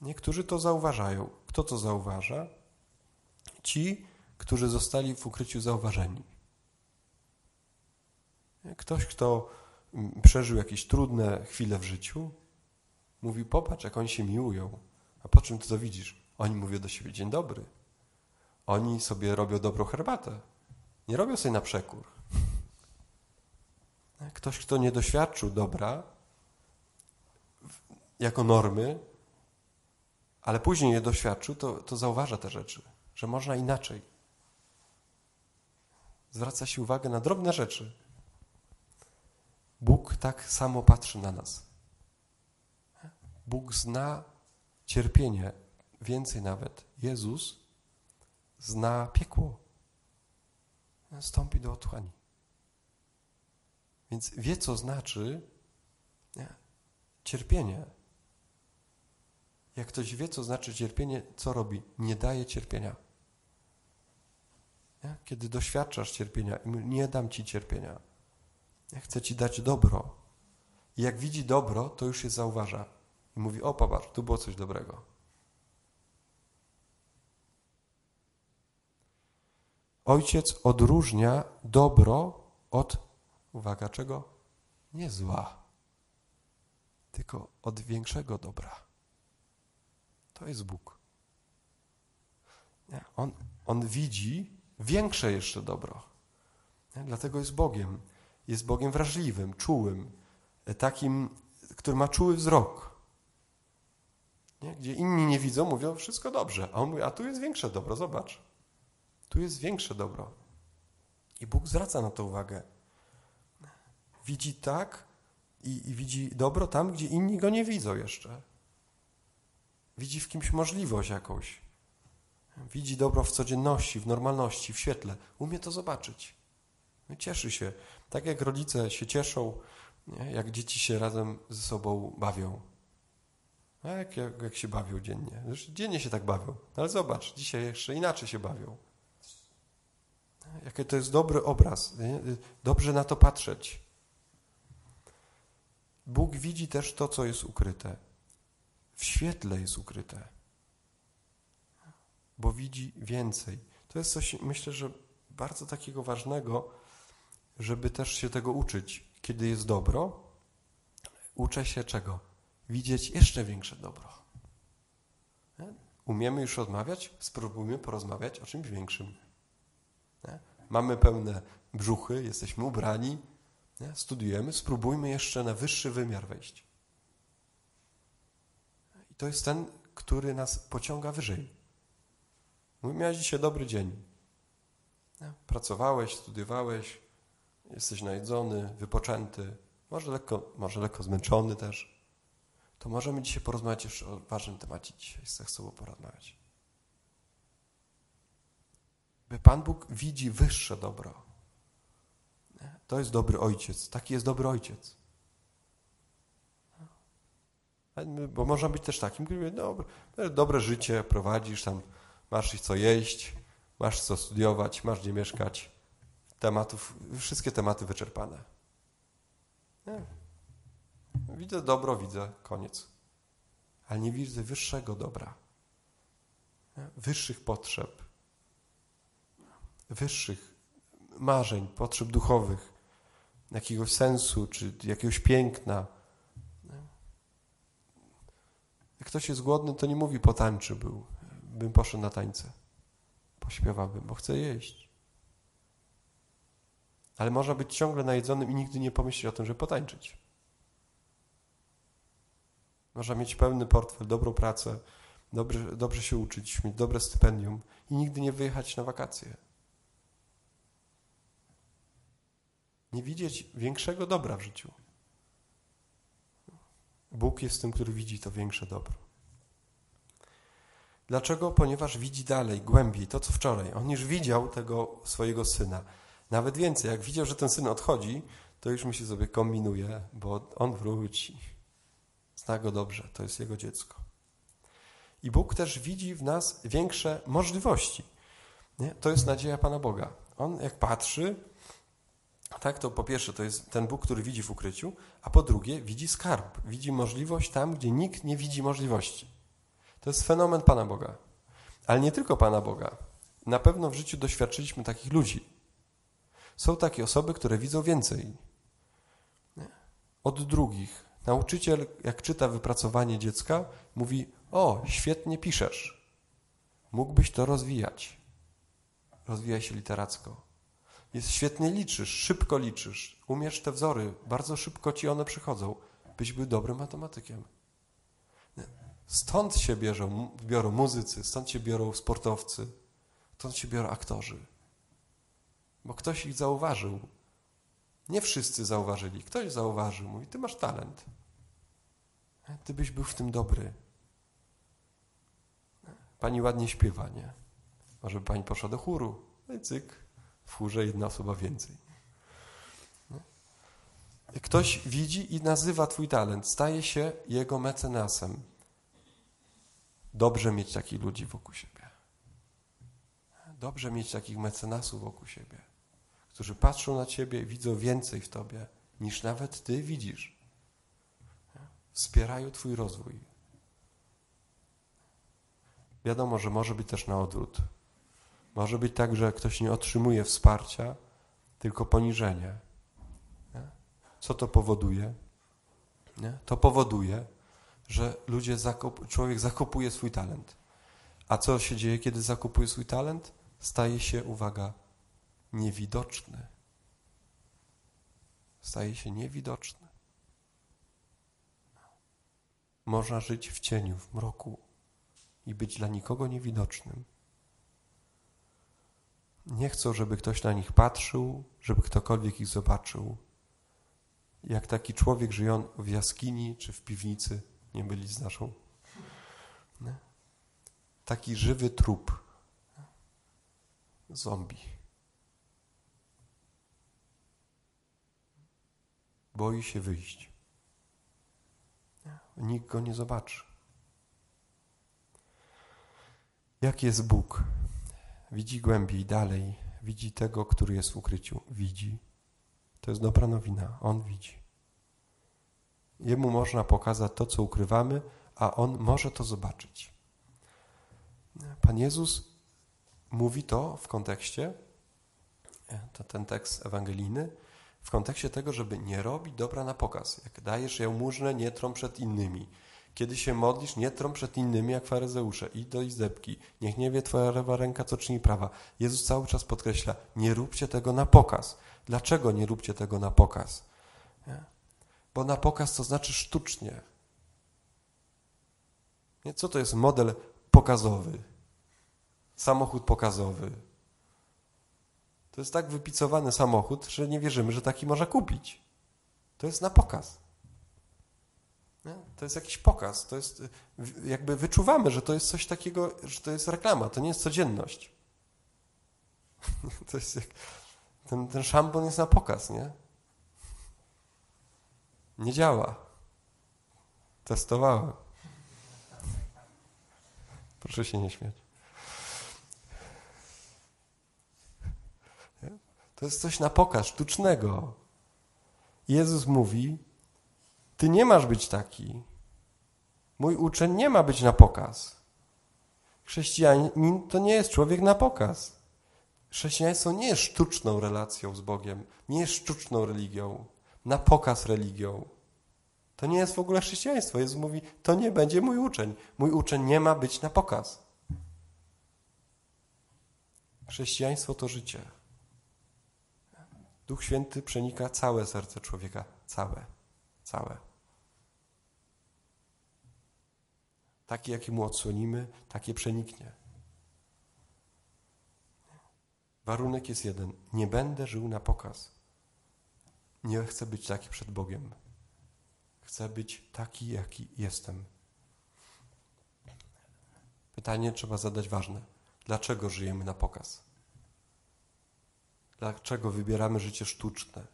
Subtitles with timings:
[0.00, 1.30] Niektórzy to zauważają.
[1.46, 2.46] Kto to zauważa?
[3.62, 4.06] Ci,
[4.38, 6.22] którzy zostali w ukryciu zauważeni.
[8.76, 9.50] Ktoś, kto
[9.94, 12.30] mm, przeżył jakieś trudne chwile w życiu,
[13.22, 14.78] mówi: Popatrz, jak oni się miłują.
[15.24, 16.22] A po czym ty to widzisz?
[16.38, 17.64] Oni mówią do siebie: Dzień dobry.
[18.66, 20.40] Oni sobie robią dobrą herbatę.
[21.08, 22.19] Nie robią sobie na przekór.
[24.34, 26.02] Ktoś, kto nie doświadczył dobra
[28.18, 28.98] jako normy,
[30.42, 32.82] ale później je doświadczył, to, to zauważa te rzeczy,
[33.14, 34.02] że można inaczej.
[36.30, 37.92] Zwraca się uwagę na drobne rzeczy.
[39.80, 41.66] Bóg tak samo patrzy na nas.
[43.46, 44.24] Bóg zna
[44.86, 45.52] cierpienie,
[46.00, 46.84] więcej nawet.
[46.98, 47.56] Jezus
[48.58, 49.58] zna piekło.
[51.20, 52.10] Stąpi do otchłani.
[54.10, 55.48] Więc wie, co znaczy
[56.36, 56.54] nie,
[57.24, 57.86] cierpienie.
[59.76, 61.82] Jak ktoś wie, co znaczy cierpienie, co robi?
[61.98, 62.96] Nie daje cierpienia.
[65.24, 68.00] Kiedy doświadczasz cierpienia nie dam ci cierpienia.
[69.00, 70.16] Chcę ci dać dobro.
[70.96, 72.84] I jak widzi dobro, to już się zauważa.
[73.36, 75.02] I mówi, o popatrz, tu było coś dobrego.
[80.04, 83.09] Ojciec odróżnia dobro od
[83.52, 84.28] Uwaga, czego?
[84.94, 85.62] Nie zła,
[87.12, 88.76] tylko od większego dobra.
[90.34, 90.98] To jest Bóg.
[93.16, 93.32] On,
[93.66, 96.02] on widzi większe jeszcze dobro.
[97.06, 98.00] Dlatego jest Bogiem.
[98.48, 100.12] Jest Bogiem wrażliwym, czułym,
[100.78, 101.28] takim,
[101.76, 103.00] który ma czuły wzrok.
[104.62, 104.76] Nie?
[104.76, 107.96] Gdzie inni nie widzą, mówią wszystko dobrze, a on mówi, a tu jest większe dobro,
[107.96, 108.42] zobacz.
[109.28, 110.32] Tu jest większe dobro.
[111.40, 112.62] I Bóg zwraca na to uwagę.
[114.26, 115.04] Widzi tak
[115.64, 118.40] i, i widzi dobro tam, gdzie inni go nie widzą jeszcze.
[119.98, 121.60] Widzi w kimś możliwość jakąś.
[122.72, 125.16] Widzi dobro w codzienności, w normalności, w świetle.
[125.38, 126.34] Umie to zobaczyć.
[127.08, 127.72] No cieszy się.
[128.10, 129.58] Tak jak rodzice się cieszą,
[130.06, 130.32] nie?
[130.32, 132.60] jak dzieci się razem ze sobą bawią.
[133.82, 135.42] A jak, jak, jak się bawią dziennie?
[135.48, 136.54] Już dziennie się tak bawią.
[136.76, 138.76] Ale zobacz, dzisiaj jeszcze inaczej się bawią.
[140.64, 141.98] Jaki to jest dobry obraz.
[141.98, 142.20] Nie?
[142.64, 143.82] Dobrze na to patrzeć.
[146.06, 147.96] Bóg widzi też to, co jest ukryte.
[148.94, 150.28] W świetle jest ukryte.
[152.38, 153.58] Bo widzi więcej.
[153.88, 154.90] To jest coś, myślę, że
[155.30, 156.70] bardzo takiego ważnego,
[157.58, 159.04] żeby też się tego uczyć.
[159.22, 160.22] Kiedy jest dobro,
[161.34, 162.20] uczę się czego?
[162.68, 164.08] Widzieć jeszcze większe dobro.
[166.06, 167.14] Umiemy już rozmawiać?
[167.18, 169.14] Spróbujmy porozmawiać o czymś większym.
[170.70, 171.42] Mamy pełne
[171.74, 173.18] brzuchy, jesteśmy ubrani,
[173.80, 173.94] nie?
[173.94, 176.64] studiujemy, spróbujmy jeszcze na wyższy wymiar wejść.
[179.10, 181.50] I to jest ten, który nas pociąga wyżej.
[182.82, 184.02] Mówi, miałeś dzisiaj dobry dzień.
[185.20, 185.32] Nie?
[185.46, 186.98] Pracowałeś, studiowałeś,
[187.70, 189.56] jesteś najedzony, wypoczęty,
[189.90, 192.00] może lekko, może lekko zmęczony też.
[192.78, 194.94] To możemy dzisiaj porozmawiać jeszcze o ważnym temacie.
[194.98, 196.40] Dzisiaj chcę z porozmawiać.
[199.28, 201.29] By Pan Bóg widzi wyższe dobro.
[202.86, 203.90] To jest dobry ojciec.
[203.90, 204.96] Taki jest dobry ojciec.
[208.28, 209.84] Bo można być też takim, który dobre,
[210.30, 211.82] dobre życie prowadzisz, tam
[212.30, 213.36] masz co jeść,
[213.78, 215.70] masz co studiować, masz gdzie mieszkać.
[216.38, 218.44] Tematów, wszystkie tematy wyczerpane.
[219.86, 220.06] Nie.
[221.36, 222.88] Widzę dobro, widzę, koniec.
[223.88, 225.34] Ale nie widzę wyższego dobra,
[226.96, 228.02] wyższych potrzeb,
[229.90, 230.59] wyższych
[231.18, 232.72] marzeń, potrzeb duchowych,
[233.52, 235.86] jakiegoś sensu, czy jakiegoś piękna.
[239.00, 241.06] Jak ktoś jest głodny, to nie mówi potańczy był,
[241.42, 242.52] bym poszedł na tańce.
[243.40, 244.90] Pośpiewałbym, bo chcę jeść.
[247.16, 250.18] Ale można być ciągle najedzonym i nigdy nie pomyśleć o tym, żeby potańczyć.
[252.94, 254.78] Można mieć pełny portfel, dobrą pracę,
[255.32, 259.36] dobrze, dobrze się uczyć, mieć dobre stypendium i nigdy nie wyjechać na wakacje.
[262.92, 264.70] Nie widzieć większego dobra w życiu.
[267.12, 268.92] Bóg jest tym, który widzi to większe dobro.
[271.06, 271.50] Dlaczego?
[271.50, 273.72] Ponieważ widzi dalej, głębiej, to co wczoraj.
[273.72, 275.84] On już widział tego swojego syna.
[276.30, 278.22] Nawet więcej, jak widział, że ten syn odchodzi,
[278.60, 281.38] to już myśli sobie, kombinuje, bo on wróci.
[282.36, 284.00] Zna go dobrze, to jest jego dziecko.
[285.22, 288.04] I Bóg też widzi w nas większe możliwości.
[288.78, 288.94] Nie?
[288.94, 290.12] To jest nadzieja Pana Boga.
[290.36, 291.36] On jak patrzy,
[292.58, 294.92] tak, to po pierwsze to jest ten Bóg, który widzi w ukryciu,
[295.22, 299.26] a po drugie widzi skarb, widzi możliwość tam, gdzie nikt nie widzi możliwości.
[300.00, 301.14] To jest fenomen Pana Boga.
[301.86, 302.96] Ale nie tylko Pana Boga.
[303.46, 305.44] Na pewno w życiu doświadczyliśmy takich ludzi.
[306.56, 308.36] Są takie osoby, które widzą więcej
[310.24, 311.04] od drugich.
[311.26, 313.64] Nauczyciel, jak czyta wypracowanie dziecka,
[313.96, 316.06] mówi: O, świetnie piszesz.
[316.92, 318.20] Mógłbyś to rozwijać.
[319.28, 320.49] Rozwijaj się literacko.
[321.14, 323.20] Jest świetnie liczysz, szybko liczysz.
[323.26, 325.74] Umiesz te wzory, bardzo szybko ci one przychodzą.
[326.16, 327.44] Byś był dobrym matematykiem.
[329.06, 332.66] Stąd się bierzą, biorą muzycy, stąd się biorą sportowcy,
[333.38, 334.46] stąd się biorą aktorzy.
[335.84, 337.00] Bo ktoś ich zauważył.
[338.08, 339.22] Nie wszyscy zauważyli.
[339.22, 340.08] Ktoś zauważył.
[340.08, 341.04] Mówi, ty masz talent.
[342.64, 343.72] Ty byś był w tym dobry.
[346.18, 347.32] Pani ładnie śpiewa, nie?
[348.02, 349.22] Może by pani poszła do chóru.
[349.48, 349.96] No i cyk,
[350.50, 351.76] w chórze jedna osoba więcej.
[354.42, 358.42] Ktoś widzi i nazywa twój talent, staje się jego mecenasem.
[360.14, 361.90] Dobrze mieć takich ludzi wokół siebie.
[363.60, 365.58] Dobrze mieć takich mecenasów wokół siebie,
[366.28, 368.66] którzy patrzą na ciebie i widzą więcej w tobie,
[369.00, 370.36] niż nawet ty widzisz.
[371.92, 373.20] Wspierają twój rozwój.
[376.04, 377.58] Wiadomo, że może być też na odwrót.
[378.54, 380.96] Może być tak, że ktoś nie otrzymuje wsparcia,
[381.58, 382.58] tylko poniżenie.
[384.20, 385.14] Co to powoduje?
[386.16, 386.38] Nie?
[386.46, 387.26] To powoduje,
[387.88, 388.56] że ludzie
[389.08, 390.56] człowiek zakopuje swój talent.
[391.28, 393.32] A co się dzieje, kiedy zakopuje swój talent?
[393.58, 394.72] Staje się, uwaga,
[395.52, 396.46] niewidoczny.
[398.60, 399.88] Staje się niewidoczny.
[402.86, 404.58] Można żyć w cieniu, w mroku
[405.46, 407.04] i być dla nikogo niewidocznym.
[409.50, 413.16] Nie chcą, żeby ktoś na nich patrzył, żeby ktokolwiek ich zobaczył.
[414.44, 417.42] Jak taki człowiek żyjący w jaskini czy w piwnicy,
[417.74, 418.52] nie byli z naszą.
[419.80, 419.94] Nie?
[421.04, 422.20] Taki żywy trup.
[424.10, 424.60] Zombie.
[429.34, 430.30] Boi się wyjść.
[432.36, 433.40] Nikt go nie zobaczy.
[436.60, 437.42] Jak jest Bóg?
[438.32, 439.54] Widzi głębiej, dalej.
[439.82, 441.40] Widzi tego, który jest w ukryciu.
[441.50, 441.98] Widzi.
[442.80, 443.78] To jest dobra nowina.
[443.80, 444.38] On widzi.
[446.00, 448.02] Jemu można pokazać to, co ukrywamy,
[448.36, 449.92] a on może to zobaczyć.
[451.60, 452.34] Pan Jezus
[453.10, 454.52] mówi to w kontekście,
[455.92, 457.30] to ten tekst ewangelijny,
[457.80, 460.20] w kontekście tego, żeby nie robić dobra na pokaz.
[460.24, 462.48] Jak dajesz jałmużnę, nie trą przed innymi.
[462.94, 465.48] Kiedy się modlisz, nie trą przed innymi jak faryzeusze.
[465.54, 466.38] I do izdebki.
[466.60, 468.50] Niech nie wie twoja lewa ręka, co czyni prawa.
[468.80, 471.58] Jezus cały czas podkreśla, nie róbcie tego na pokaz.
[471.86, 473.64] Dlaczego nie róbcie tego na pokaz?
[474.26, 474.44] Nie?
[475.14, 476.80] Bo na pokaz to znaczy sztucznie.
[479.24, 479.34] Nie?
[479.34, 480.14] Co to jest model
[480.50, 481.18] pokazowy?
[482.36, 483.50] Samochód pokazowy.
[485.30, 488.62] To jest tak wypicowany samochód, że nie wierzymy, że taki można kupić.
[489.38, 490.19] To jest na pokaz.
[491.84, 491.94] Nie?
[492.16, 493.06] To jest jakiś pokaz.
[493.06, 493.42] To jest,
[494.04, 497.92] jakby wyczuwamy, że to jest coś takiego, że to jest reklama, to nie jest codzienność.
[499.90, 500.26] To jest jak,
[501.08, 502.70] ten, ten szampon jest na pokaz, nie?
[505.18, 505.74] Nie działa.
[507.24, 507.92] Testowałem.
[510.60, 511.34] Proszę się nie śmiać.
[516.00, 517.74] To jest coś na pokaz, sztucznego.
[518.88, 519.78] Jezus mówi,
[520.80, 522.02] ty nie masz być taki.
[523.18, 524.96] Mój uczeń nie ma być na pokaz.
[526.04, 528.56] Chrześcijanin to nie jest człowiek na pokaz.
[529.30, 533.44] Chrześcijaństwo nie jest sztuczną relacją z Bogiem, nie jest sztuczną religią,
[533.84, 535.08] na pokaz religią.
[535.96, 537.18] To nie jest w ogóle chrześcijaństwo.
[537.18, 538.94] Jezus mówi, to nie będzie mój uczeń.
[539.18, 540.82] Mój uczeń nie ma być na pokaz.
[543.68, 544.80] Chrześcijaństwo to życie.
[546.86, 549.04] Duch Święty przenika całe serce człowieka.
[549.26, 549.64] Całe.
[550.22, 550.69] Całe.
[554.10, 556.32] Takie, jakie mu odsłonimy, takie przeniknie.
[559.44, 560.32] Warunek jest jeden.
[560.52, 561.94] Nie będę żył na pokaz.
[563.24, 564.74] Nie chcę być taki przed Bogiem.
[565.80, 567.84] Chcę być taki, jaki jestem.
[570.54, 571.80] Pytanie trzeba zadać ważne.
[572.26, 573.64] Dlaczego żyjemy na pokaz?
[575.58, 577.46] Dlaczego wybieramy życie sztuczne?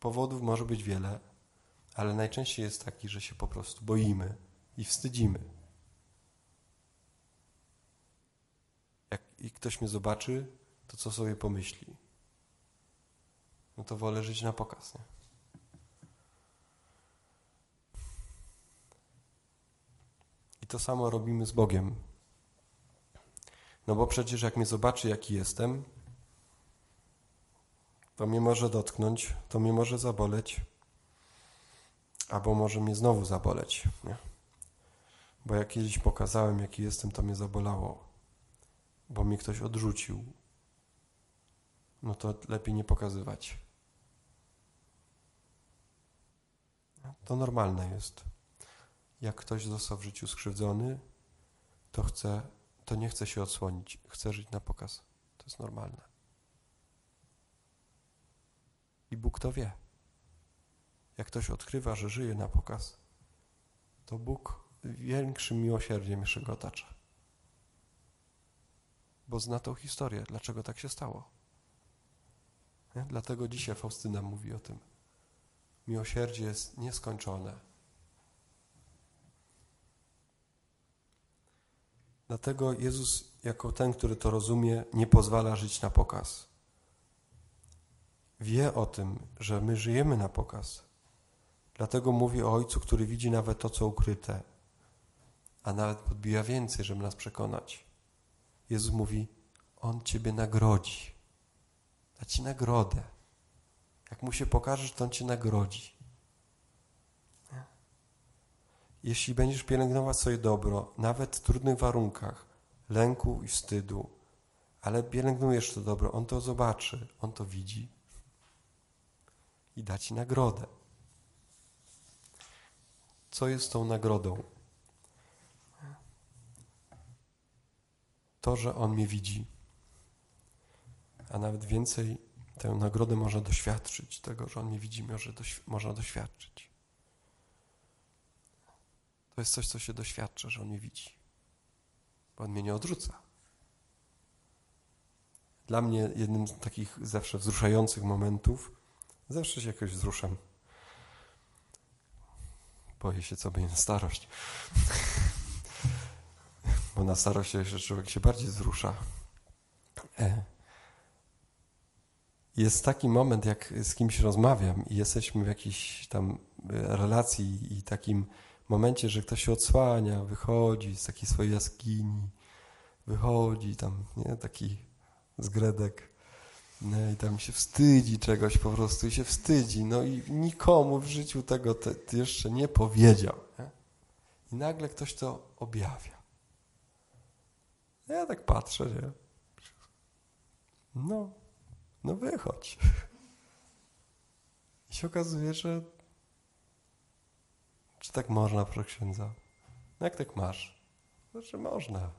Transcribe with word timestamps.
Powodów 0.00 0.42
może 0.42 0.64
być 0.64 0.82
wiele, 0.82 1.20
ale 1.96 2.14
najczęściej 2.14 2.64
jest 2.64 2.84
taki, 2.84 3.08
że 3.08 3.20
się 3.20 3.34
po 3.34 3.46
prostu 3.46 3.84
boimy 3.84 4.34
i 4.78 4.84
wstydzimy. 4.84 5.38
Jak 9.10 9.22
i 9.38 9.50
ktoś 9.50 9.80
mnie 9.80 9.88
zobaczy, 9.88 10.52
to 10.86 10.96
co 10.96 11.10
sobie 11.10 11.36
pomyśli? 11.36 11.96
No 13.76 13.84
to 13.84 13.96
wolę 13.96 14.22
żyć 14.22 14.42
na 14.42 14.52
pokaz, 14.52 14.94
nie? 14.94 15.00
I 20.62 20.66
to 20.66 20.78
samo 20.78 21.10
robimy 21.10 21.46
z 21.46 21.52
Bogiem. 21.52 21.96
No 23.86 23.94
bo 23.94 24.06
przecież 24.06 24.42
jak 24.42 24.56
mnie 24.56 24.66
zobaczy, 24.66 25.08
jaki 25.08 25.34
jestem, 25.34 25.84
to 28.16 28.26
mnie 28.26 28.40
może 28.40 28.70
dotknąć, 28.70 29.34
to 29.48 29.60
mnie 29.60 29.72
może 29.72 29.98
zaboleć, 29.98 30.60
albo 32.28 32.54
może 32.54 32.80
mnie 32.80 32.94
znowu 32.94 33.24
zaboleć. 33.24 33.84
Nie? 34.04 34.16
Bo 35.46 35.54
jak 35.54 35.68
kiedyś 35.68 35.98
pokazałem, 35.98 36.58
jaki 36.58 36.82
jestem, 36.82 37.12
to 37.12 37.22
mnie 37.22 37.34
zabolało, 37.34 38.04
bo 39.10 39.24
mnie 39.24 39.38
ktoś 39.38 39.60
odrzucił. 39.60 40.24
No 42.02 42.14
to 42.14 42.34
lepiej 42.48 42.74
nie 42.74 42.84
pokazywać. 42.84 43.58
To 47.24 47.36
normalne 47.36 47.90
jest. 47.90 48.24
Jak 49.20 49.36
ktoś 49.36 49.66
został 49.66 49.98
w 49.98 50.02
życiu 50.02 50.26
skrzywdzony, 50.26 50.98
to 51.92 52.02
chce 52.02 52.42
to 52.86 52.94
nie 52.94 53.08
chce 53.08 53.26
się 53.26 53.42
odsłonić, 53.42 53.98
chce 54.08 54.32
żyć 54.32 54.50
na 54.50 54.60
pokaz. 54.60 55.02
To 55.36 55.44
jest 55.44 55.58
normalne. 55.58 56.00
I 59.10 59.16
Bóg 59.16 59.38
to 59.40 59.52
wie. 59.52 59.72
Jak 61.16 61.26
ktoś 61.26 61.50
odkrywa, 61.50 61.94
że 61.94 62.08
żyje 62.08 62.34
na 62.34 62.48
pokaz, 62.48 62.98
to 64.06 64.18
Bóg 64.18 64.64
większym 64.84 65.62
miłosierdziem 65.62 66.20
jeszcze 66.20 66.40
go 66.40 66.52
otacza. 66.52 66.94
Bo 69.28 69.40
zna 69.40 69.60
tą 69.60 69.74
historię, 69.74 70.24
dlaczego 70.28 70.62
tak 70.62 70.78
się 70.78 70.88
stało. 70.88 71.30
Nie? 72.96 73.02
Dlatego 73.08 73.48
dzisiaj 73.48 73.74
Faustyna 73.74 74.22
mówi 74.22 74.52
o 74.52 74.58
tym. 74.58 74.78
Miłosierdzie 75.86 76.44
jest 76.44 76.78
nieskończone 76.78 77.66
Dlatego 82.28 82.72
Jezus, 82.72 83.32
jako 83.44 83.72
ten, 83.72 83.92
który 83.92 84.16
to 84.16 84.30
rozumie, 84.30 84.84
nie 84.94 85.06
pozwala 85.06 85.56
żyć 85.56 85.82
na 85.82 85.90
pokaz. 85.90 86.48
Wie 88.40 88.74
o 88.74 88.86
tym, 88.86 89.18
że 89.40 89.60
my 89.60 89.76
żyjemy 89.76 90.16
na 90.16 90.28
pokaz. 90.28 90.85
Dlatego 91.76 92.12
mówi 92.12 92.42
o 92.42 92.52
Ojcu, 92.52 92.80
który 92.80 93.06
widzi 93.06 93.30
nawet 93.30 93.58
to, 93.58 93.70
co 93.70 93.86
ukryte, 93.86 94.42
a 95.62 95.72
nawet 95.72 95.98
podbija 95.98 96.42
więcej, 96.42 96.84
żeby 96.84 97.02
nas 97.02 97.16
przekonać. 97.16 97.84
Jezus 98.70 98.92
mówi: 98.92 99.28
On 99.76 100.00
Ciebie 100.00 100.32
nagrodzi, 100.32 101.12
da 102.20 102.26
Ci 102.26 102.42
nagrodę. 102.42 103.02
Jak 104.10 104.22
mu 104.22 104.32
się 104.32 104.46
pokażesz, 104.46 104.92
to 104.92 105.04
on 105.04 105.10
cię 105.10 105.24
nagrodzi. 105.24 105.96
Jeśli 109.02 109.34
będziesz 109.34 109.62
pielęgnować 109.62 110.16
swoje 110.16 110.38
dobro, 110.38 110.94
nawet 110.98 111.36
w 111.36 111.40
trudnych 111.40 111.78
warunkach, 111.78 112.46
lęku 112.88 113.42
i 113.42 113.48
wstydu, 113.48 114.10
ale 114.82 115.02
pielęgnujesz 115.02 115.74
to 115.74 115.80
dobro, 115.80 116.12
on 116.12 116.26
to 116.26 116.40
zobaczy, 116.40 117.08
on 117.20 117.32
to 117.32 117.44
widzi 117.44 117.92
i 119.76 119.82
da 119.82 119.98
ci 119.98 120.14
nagrodę. 120.14 120.75
Co 123.36 123.48
jest 123.48 123.72
tą 123.72 123.84
nagrodą? 123.84 124.42
To, 128.40 128.56
że 128.56 128.74
on 128.74 128.92
mnie 128.92 129.06
widzi, 129.06 129.46
a 131.30 131.38
nawet 131.38 131.64
więcej, 131.64 132.18
tę 132.58 132.74
nagrodę 132.74 133.16
można 133.16 133.40
doświadczyć, 133.40 134.20
tego, 134.20 134.48
że 134.48 134.60
on 134.60 134.66
mnie 134.66 134.78
widzi, 134.78 135.02
może 135.02 135.32
doświ 135.32 135.62
można 135.66 135.92
doświadczyć. 135.92 136.70
To 139.34 139.40
jest 139.40 139.52
coś, 139.52 139.68
co 139.68 139.78
się 139.78 139.94
doświadcza, 139.94 140.50
że 140.50 140.60
on 140.60 140.68
mnie 140.68 140.78
widzi, 140.78 141.10
bo 142.36 142.44
on 142.44 142.50
mnie 142.50 142.62
nie 142.62 142.74
odrzuca. 142.74 143.22
Dla 145.66 145.82
mnie 145.82 146.10
jednym 146.16 146.48
z 146.48 146.58
takich 146.58 146.98
zawsze 147.02 147.38
wzruszających 147.38 148.02
momentów, 148.02 148.72
zawsze 149.28 149.60
się 149.60 149.66
jakoś 149.66 149.90
wzruszam. 149.90 150.36
Boję 153.06 153.22
się, 153.22 153.36
co 153.36 153.50
będzie 153.50 153.68
na 153.70 153.76
starość. 153.76 154.28
Bo 156.96 157.04
na 157.04 157.14
starość 157.14 157.54
jeszcze 157.54 157.78
człowiek 157.78 158.10
się 158.10 158.20
bardziej 158.20 158.48
wzrusza. 158.48 158.94
E. 160.18 160.42
Jest 162.56 162.84
taki 162.84 163.08
moment, 163.08 163.44
jak 163.44 163.74
z 163.82 163.94
kimś 163.94 164.20
rozmawiam 164.20 164.84
i 164.90 164.96
jesteśmy 164.96 165.44
w 165.44 165.46
jakiejś 165.46 166.06
tam 166.08 166.38
relacji 166.68 167.78
i 167.78 167.82
takim 167.82 168.26
momencie, 168.68 169.08
że 169.08 169.22
ktoś 169.22 169.44
się 169.44 169.52
odsłania, 169.52 170.24
wychodzi 170.24 170.96
z 170.96 171.04
takiej 171.04 171.28
swojej 171.28 171.52
jaskini, 171.52 172.30
wychodzi 173.06 173.76
tam, 173.76 174.04
nie, 174.16 174.36
taki 174.36 174.78
zgredek 175.38 176.15
no 176.80 177.10
i 177.10 177.16
tam 177.16 177.38
się 177.38 177.52
wstydzi 177.52 178.18
czegoś 178.18 178.58
po 178.58 178.70
prostu 178.70 179.06
i 179.06 179.10
się 179.10 179.24
wstydzi. 179.24 179.84
No 179.84 180.02
i 180.02 180.22
nikomu 180.28 180.98
w 180.98 181.06
życiu 181.06 181.42
tego 181.42 181.74
te, 181.74 181.94
jeszcze 182.12 182.50
nie 182.50 182.68
powiedział. 182.68 183.34
Nie? 183.58 183.70
I 184.52 184.56
nagle 184.56 184.88
ktoś 184.88 185.14
to 185.14 185.52
objawia. 185.56 186.16
Ja 188.08 188.26
tak 188.26 188.44
patrzę, 188.44 188.86
nie? 188.86 189.10
No, 190.94 191.30
no 192.04 192.16
wychodź. 192.16 192.78
I 194.90 194.94
się 194.94 195.06
okazuje, 195.06 195.54
że 195.54 195.82
czy 198.00 198.12
tak 198.12 198.28
można, 198.28 198.64
proszę 198.64 198.88
księdza? 198.88 199.30
No 200.00 200.06
jak 200.06 200.16
tak 200.16 200.36
masz? 200.36 200.80
Znaczy 201.32 201.58
można. 201.58 202.10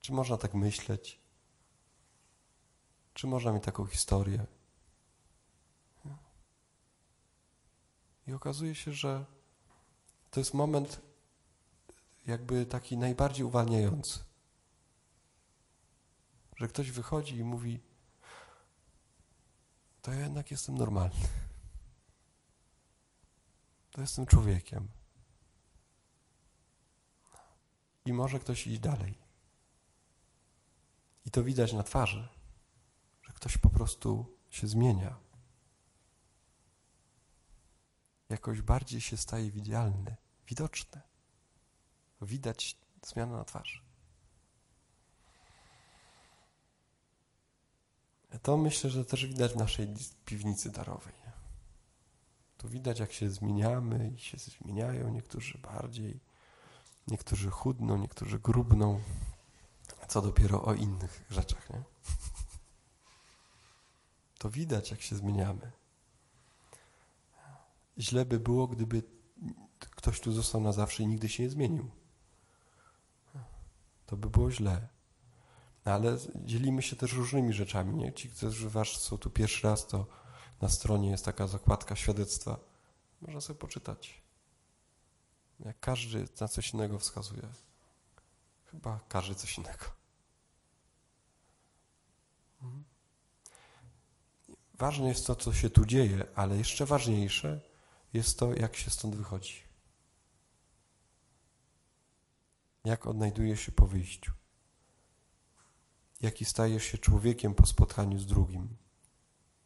Czy 0.00 0.12
można 0.12 0.36
tak 0.36 0.54
myśleć? 0.54 1.19
Czy 3.20 3.26
można 3.26 3.52
mieć 3.52 3.64
taką 3.64 3.86
historię? 3.86 4.46
I 8.26 8.32
okazuje 8.32 8.74
się, 8.74 8.92
że 8.92 9.24
to 10.30 10.40
jest 10.40 10.54
moment 10.54 11.00
jakby 12.26 12.66
taki 12.66 12.96
najbardziej 12.96 13.44
uwalniający. 13.44 14.18
Że 16.56 16.68
ktoś 16.68 16.90
wychodzi 16.90 17.36
i 17.36 17.44
mówi, 17.44 17.80
to 20.02 20.12
ja 20.12 20.20
jednak 20.20 20.50
jestem 20.50 20.78
normalny. 20.78 21.28
To 23.92 24.00
jestem 24.00 24.26
człowiekiem. 24.26 24.88
I 28.04 28.12
może 28.12 28.38
ktoś 28.38 28.66
iść 28.66 28.80
dalej. 28.80 29.18
I 31.26 31.30
to 31.30 31.44
widać 31.44 31.72
na 31.72 31.82
twarzy 31.82 32.39
ktoś 33.40 33.58
po 33.58 33.70
prostu 33.70 34.36
się 34.50 34.66
zmienia. 34.68 35.16
Jakoś 38.28 38.62
bardziej 38.62 39.00
się 39.00 39.16
staje 39.16 39.50
widzialny, 39.50 40.16
widoczny. 40.46 41.00
Widać 42.22 42.78
zmianę 43.02 43.36
na 43.36 43.44
twarzy. 43.44 43.80
To 48.42 48.56
myślę, 48.56 48.90
że 48.90 49.04
też 49.04 49.26
widać 49.26 49.52
w 49.52 49.56
naszej 49.56 49.88
piwnicy 50.24 50.70
darowej. 50.70 51.14
Tu 52.56 52.68
widać, 52.68 52.98
jak 52.98 53.12
się 53.12 53.30
zmieniamy 53.30 54.10
i 54.10 54.18
się 54.18 54.38
zmieniają. 54.38 55.08
Niektórzy 55.08 55.58
bardziej, 55.58 56.20
niektórzy 57.06 57.50
chudną, 57.50 57.96
niektórzy 57.96 58.38
grubną. 58.38 59.00
Co 60.08 60.22
dopiero 60.22 60.64
o 60.64 60.74
innych 60.74 61.24
rzeczach, 61.30 61.70
nie? 61.70 61.89
To 64.40 64.50
widać, 64.50 64.90
jak 64.90 65.00
się 65.00 65.16
zmieniamy. 65.16 65.72
Źle 67.98 68.24
by 68.24 68.40
było, 68.40 68.66
gdyby 68.66 69.02
ktoś 69.80 70.20
tu 70.20 70.32
został 70.32 70.60
na 70.60 70.72
zawsze 70.72 71.02
i 71.02 71.06
nigdy 71.06 71.28
się 71.28 71.42
nie 71.42 71.50
zmienił. 71.50 71.90
To 74.06 74.16
by 74.16 74.30
było 74.30 74.50
źle. 74.50 74.88
Ale 75.84 76.16
dzielimy 76.34 76.82
się 76.82 76.96
też 76.96 77.12
różnymi 77.12 77.52
rzeczami. 77.52 77.94
Nie? 77.94 78.12
Ci, 78.12 78.30
którzy 78.30 78.70
wasz 78.70 78.98
są 78.98 79.18
tu 79.18 79.30
pierwszy 79.30 79.66
raz, 79.66 79.86
to 79.86 80.06
na 80.60 80.68
stronie 80.68 81.10
jest 81.10 81.24
taka 81.24 81.46
zakładka 81.46 81.96
świadectwa. 81.96 82.58
Można 83.20 83.40
sobie 83.40 83.58
poczytać. 83.58 84.22
Jak 85.60 85.80
każdy 85.80 86.28
na 86.40 86.48
coś 86.48 86.74
innego 86.74 86.98
wskazuje. 86.98 87.48
Chyba 88.64 89.00
każdy 89.08 89.34
coś 89.34 89.58
innego. 89.58 89.84
Mhm. 92.62 92.89
Ważne 94.80 95.08
jest 95.08 95.26
to, 95.26 95.36
co 95.36 95.52
się 95.52 95.70
tu 95.70 95.86
dzieje, 95.86 96.26
ale 96.34 96.56
jeszcze 96.56 96.86
ważniejsze 96.86 97.60
jest 98.12 98.38
to, 98.38 98.54
jak 98.54 98.76
się 98.76 98.90
stąd 98.90 99.16
wychodzi. 99.16 99.62
Jak 102.84 103.06
odnajduje 103.06 103.56
się 103.56 103.72
po 103.72 103.86
wyjściu. 103.86 104.32
Jaki 106.20 106.44
stajesz 106.44 106.84
się 106.84 106.98
człowiekiem 106.98 107.54
po 107.54 107.66
spotkaniu 107.66 108.18
z 108.18 108.26
drugim, 108.26 108.76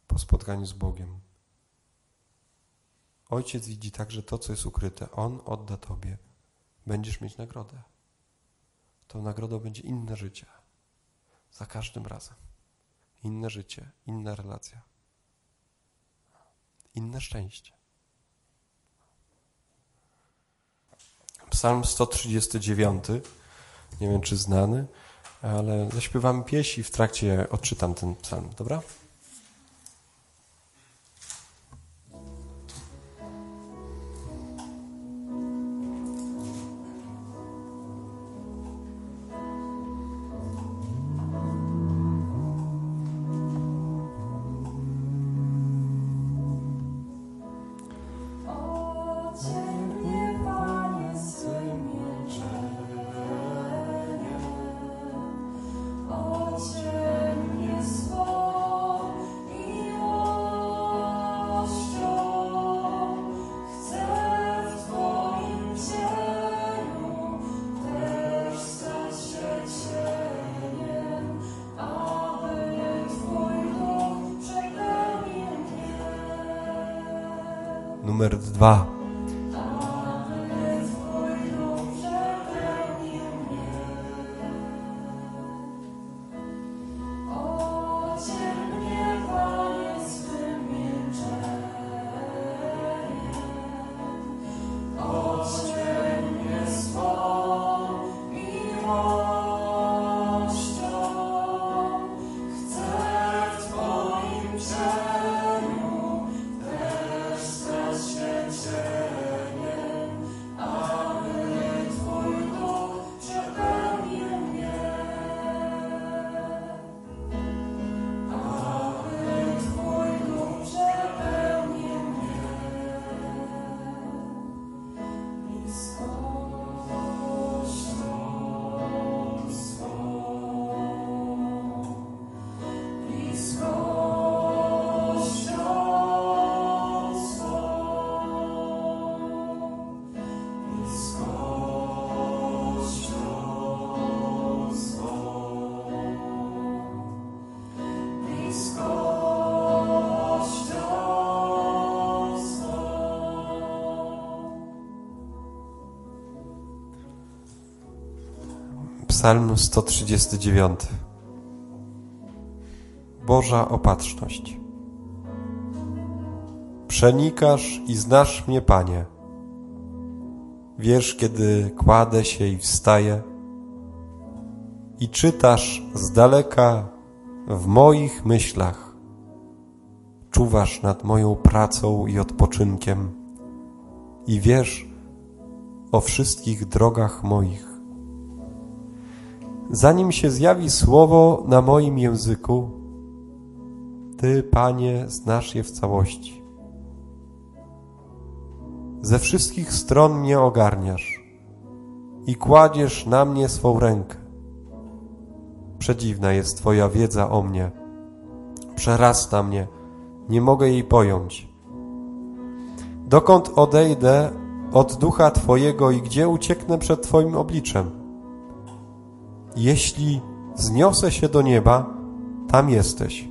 po 0.07 0.19
spotkaniu 0.19 0.65
z 0.65 0.73
Bogiem. 0.73 1.19
Ojciec 3.29 3.67
widzi 3.67 3.91
także 3.91 4.23
to, 4.23 4.37
co 4.37 4.53
jest 4.53 4.65
ukryte. 4.65 5.11
On 5.11 5.41
odda 5.45 5.77
Tobie. 5.77 6.17
Będziesz 6.87 7.21
mieć 7.21 7.37
nagrodę. 7.37 7.81
Tą 9.07 9.21
nagrodą 9.21 9.59
będzie 9.59 9.81
inne 9.81 10.15
życie. 10.15 10.45
Za 11.51 11.65
każdym 11.65 12.05
razem. 12.05 12.35
Inne 13.23 13.49
życie, 13.49 13.91
inna 14.07 14.35
relacja 14.35 14.94
inne 16.95 17.21
szczęście. 17.21 17.73
Psalm 21.49 21.85
139, 21.85 23.03
nie 24.01 24.09
wiem 24.09 24.21
czy 24.21 24.37
znany, 24.37 24.87
ale 25.41 25.89
zaśpiewamy 25.93 26.43
pieśń 26.43 26.79
i 26.79 26.83
w 26.83 26.91
trakcie 26.91 27.49
odczytam 27.49 27.93
ten 27.93 28.15
psalm, 28.15 28.49
dobra? 28.57 28.81
Numer 78.15 78.37
dwa. 78.55 78.94
Psalm 159.25 159.57
139 159.57 160.79
Boża 163.27 163.69
opatrzność 163.69 164.59
Przenikasz 166.87 167.81
i 167.87 167.95
znasz 167.95 168.47
mnie, 168.47 168.61
Panie. 168.61 169.05
Wiesz, 170.79 171.15
kiedy 171.15 171.71
kładę 171.77 172.25
się 172.25 172.47
i 172.47 172.57
wstaję 172.57 173.21
i 174.99 175.09
czytasz 175.09 175.83
z 175.93 176.11
daleka 176.11 176.87
w 177.47 177.65
moich 177.67 178.25
myślach. 178.25 178.95
Czuwasz 180.31 180.81
nad 180.81 181.03
moją 181.03 181.35
pracą 181.35 182.07
i 182.07 182.19
odpoczynkiem 182.19 183.11
i 184.27 184.39
wiesz 184.39 184.87
o 185.91 186.01
wszystkich 186.01 186.65
drogach 186.65 187.23
moich. 187.23 187.74
Zanim 189.75 190.11
się 190.11 190.31
zjawi 190.31 190.69
słowo 190.69 191.43
na 191.47 191.61
moim 191.61 191.97
języku, 191.97 192.69
Ty, 194.17 194.43
Panie, 194.43 195.03
znasz 195.07 195.55
je 195.55 195.63
w 195.63 195.71
całości. 195.71 196.43
Ze 199.01 199.19
wszystkich 199.19 199.73
stron 199.73 200.19
mnie 200.19 200.39
ogarniasz 200.39 201.23
i 202.27 202.35
kładziesz 202.35 203.05
na 203.05 203.25
mnie 203.25 203.49
swą 203.49 203.79
rękę. 203.79 204.17
Przedziwna 205.79 206.33
jest 206.33 206.57
Twoja 206.57 206.89
wiedza 206.89 207.29
o 207.29 207.41
mnie. 207.41 207.71
Przerasta 208.75 209.43
mnie, 209.43 209.67
nie 210.29 210.41
mogę 210.41 210.69
jej 210.69 210.83
pojąć. 210.83 211.49
Dokąd 213.07 213.51
odejdę 213.55 214.29
od 214.73 214.93
ducha 214.93 215.31
Twojego 215.31 215.91
i 215.91 216.01
gdzie 216.01 216.27
ucieknę 216.27 216.77
przed 216.77 217.01
Twoim 217.01 217.35
obliczem? 217.35 218.04
Jeśli 219.55 220.21
zniosę 220.55 221.11
się 221.11 221.29
do 221.29 221.41
nieba, 221.41 221.85
tam 222.47 222.69
jesteś. 222.69 223.29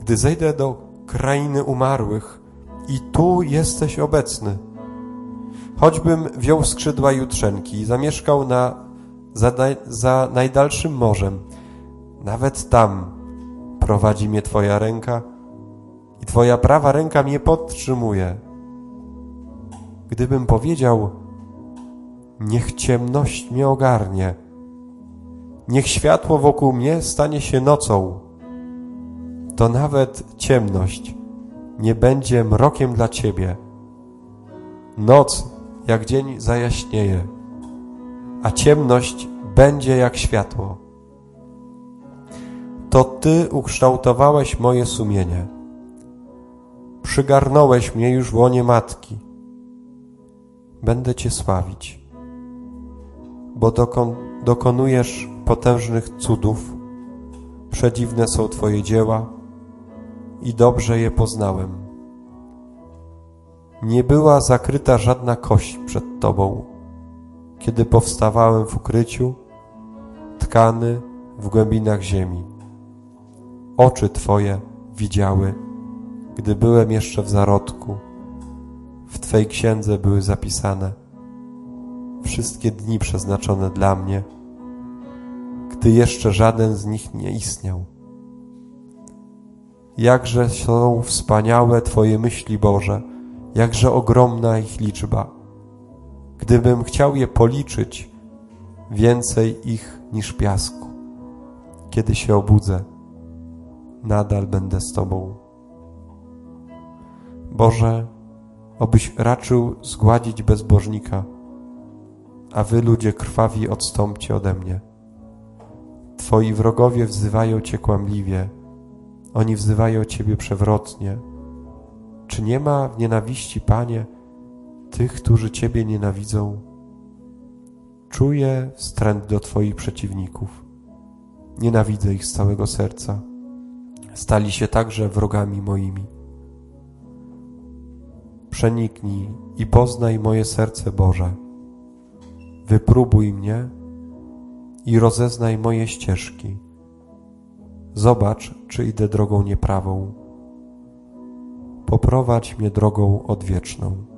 Gdy 0.00 0.16
zejdę 0.16 0.52
do 0.52 0.76
krainy 1.06 1.64
umarłych 1.64 2.40
i 2.88 3.00
tu 3.00 3.42
jesteś 3.42 3.98
obecny. 3.98 4.58
Choćbym 5.76 6.28
wziął 6.36 6.64
skrzydła 6.64 7.12
jutrzenki 7.12 7.80
i 7.80 7.84
zamieszkał 7.84 8.46
na, 8.46 8.74
za, 9.34 9.52
za 9.86 10.28
najdalszym 10.34 10.92
morzem, 10.92 11.38
nawet 12.24 12.68
tam 12.68 13.04
prowadzi 13.80 14.28
mnie 14.28 14.42
Twoja 14.42 14.78
ręka 14.78 15.22
i 16.22 16.26
Twoja 16.26 16.58
prawa 16.58 16.92
ręka 16.92 17.22
mnie 17.22 17.40
podtrzymuje. 17.40 18.36
Gdybym 20.08 20.46
powiedział, 20.46 21.10
niech 22.40 22.72
ciemność 22.72 23.50
mnie 23.50 23.68
ogarnie, 23.68 24.34
Niech 25.70 25.86
światło 25.86 26.38
wokół 26.38 26.72
mnie 26.72 27.02
stanie 27.02 27.40
się 27.40 27.60
nocą. 27.60 28.18
To 29.56 29.68
nawet 29.68 30.36
ciemność 30.36 31.14
nie 31.78 31.94
będzie 31.94 32.44
mrokiem 32.44 32.92
dla 32.92 33.08
Ciebie. 33.08 33.56
Noc 34.98 35.50
jak 35.86 36.06
dzień 36.06 36.40
zajaśnieje, 36.40 37.24
a 38.42 38.50
ciemność 38.50 39.28
będzie 39.54 39.96
jak 39.96 40.16
światło. 40.16 40.76
To 42.90 43.04
Ty 43.04 43.48
ukształtowałeś 43.52 44.60
moje 44.60 44.86
sumienie. 44.86 45.46
Przygarnąłeś 47.02 47.94
mnie 47.94 48.10
już 48.10 48.30
w 48.30 48.34
łonie 48.34 48.64
matki. 48.64 49.18
Będę 50.82 51.14
Cię 51.14 51.30
sławić, 51.30 52.00
bo 53.56 53.70
dokon, 53.70 54.14
dokonujesz 54.44 55.28
potężnych 55.50 56.08
cudów, 56.08 56.76
przedziwne 57.70 58.28
są 58.28 58.48
Twoje 58.48 58.82
dzieła 58.82 59.26
i 60.42 60.54
dobrze 60.54 60.98
je 60.98 61.10
poznałem. 61.10 61.68
Nie 63.82 64.04
była 64.04 64.40
zakryta 64.40 64.98
żadna 64.98 65.36
kość 65.36 65.78
przed 65.86 66.04
Tobą, 66.20 66.64
kiedy 67.58 67.84
powstawałem 67.84 68.66
w 68.66 68.76
ukryciu, 68.76 69.34
tkany 70.38 71.00
w 71.38 71.48
głębinach 71.48 72.02
ziemi. 72.02 72.44
Oczy 73.76 74.08
Twoje 74.08 74.60
widziały, 74.96 75.54
gdy 76.36 76.54
byłem 76.54 76.90
jeszcze 76.90 77.22
w 77.22 77.30
zarodku. 77.30 77.96
W 79.06 79.18
Twej 79.18 79.46
księdze 79.46 79.98
były 79.98 80.22
zapisane 80.22 80.92
wszystkie 82.22 82.70
dni 82.70 82.98
przeznaczone 82.98 83.70
dla 83.70 83.96
mnie 83.96 84.22
gdy 85.80 85.90
jeszcze 85.90 86.32
żaden 86.32 86.74
z 86.74 86.86
nich 86.86 87.14
nie 87.14 87.30
istniał. 87.30 87.84
Jakże 89.96 90.48
są 90.48 91.02
wspaniałe 91.02 91.82
Twoje 91.82 92.18
myśli, 92.18 92.58
Boże, 92.58 93.02
jakże 93.54 93.92
ogromna 93.92 94.58
ich 94.58 94.80
liczba. 94.80 95.30
Gdybym 96.38 96.84
chciał 96.84 97.16
je 97.16 97.28
policzyć, 97.28 98.10
więcej 98.90 99.70
ich 99.72 100.00
niż 100.12 100.32
piasku. 100.32 100.86
Kiedy 101.90 102.14
się 102.14 102.36
obudzę, 102.36 102.84
nadal 104.02 104.46
będę 104.46 104.80
z 104.80 104.92
Tobą. 104.92 105.34
Boże, 107.52 108.06
obyś 108.78 109.14
raczył 109.18 109.76
zgładzić 109.82 110.42
bezbożnika, 110.42 111.24
a 112.52 112.64
Wy, 112.64 112.82
ludzie 112.82 113.12
krwawi, 113.12 113.68
odstąpcie 113.68 114.36
ode 114.36 114.54
mnie. 114.54 114.89
Twoi 116.20 116.52
wrogowie 116.52 117.06
wzywają 117.06 117.60
Cię 117.60 117.78
kłamliwie, 117.78 118.48
oni 119.34 119.56
wzywają 119.56 120.04
Ciebie 120.04 120.36
przewrotnie. 120.36 121.18
Czy 122.26 122.42
nie 122.42 122.60
ma 122.60 122.88
w 122.88 122.98
nienawiści, 122.98 123.60
Panie, 123.60 124.06
tych, 124.90 125.12
którzy 125.12 125.50
Ciebie 125.50 125.84
nienawidzą? 125.84 126.60
Czuję 128.08 128.70
wstręt 128.74 129.26
do 129.26 129.40
Twoich 129.40 129.74
przeciwników. 129.74 130.64
Nienawidzę 131.58 132.14
ich 132.14 132.24
z 132.24 132.32
całego 132.32 132.66
serca. 132.66 133.20
Stali 134.14 134.52
się 134.52 134.68
także 134.68 135.08
wrogami 135.08 135.62
moimi. 135.62 136.06
Przeniknij 138.50 139.28
i 139.56 139.66
poznaj 139.66 140.18
moje 140.18 140.44
serce 140.44 140.92
Boże. 140.92 141.34
Wypróbuj 142.66 143.32
mnie 143.32 143.79
i 144.86 144.98
rozeznaj 144.98 145.58
moje 145.58 145.86
ścieżki. 145.86 146.58
Zobacz, 147.94 148.54
czy 148.68 148.84
idę 148.84 149.08
drogą 149.08 149.42
nieprawą. 149.42 150.12
Poprowadź 151.86 152.58
mnie 152.58 152.70
drogą 152.70 153.22
odwieczną. 153.26 154.09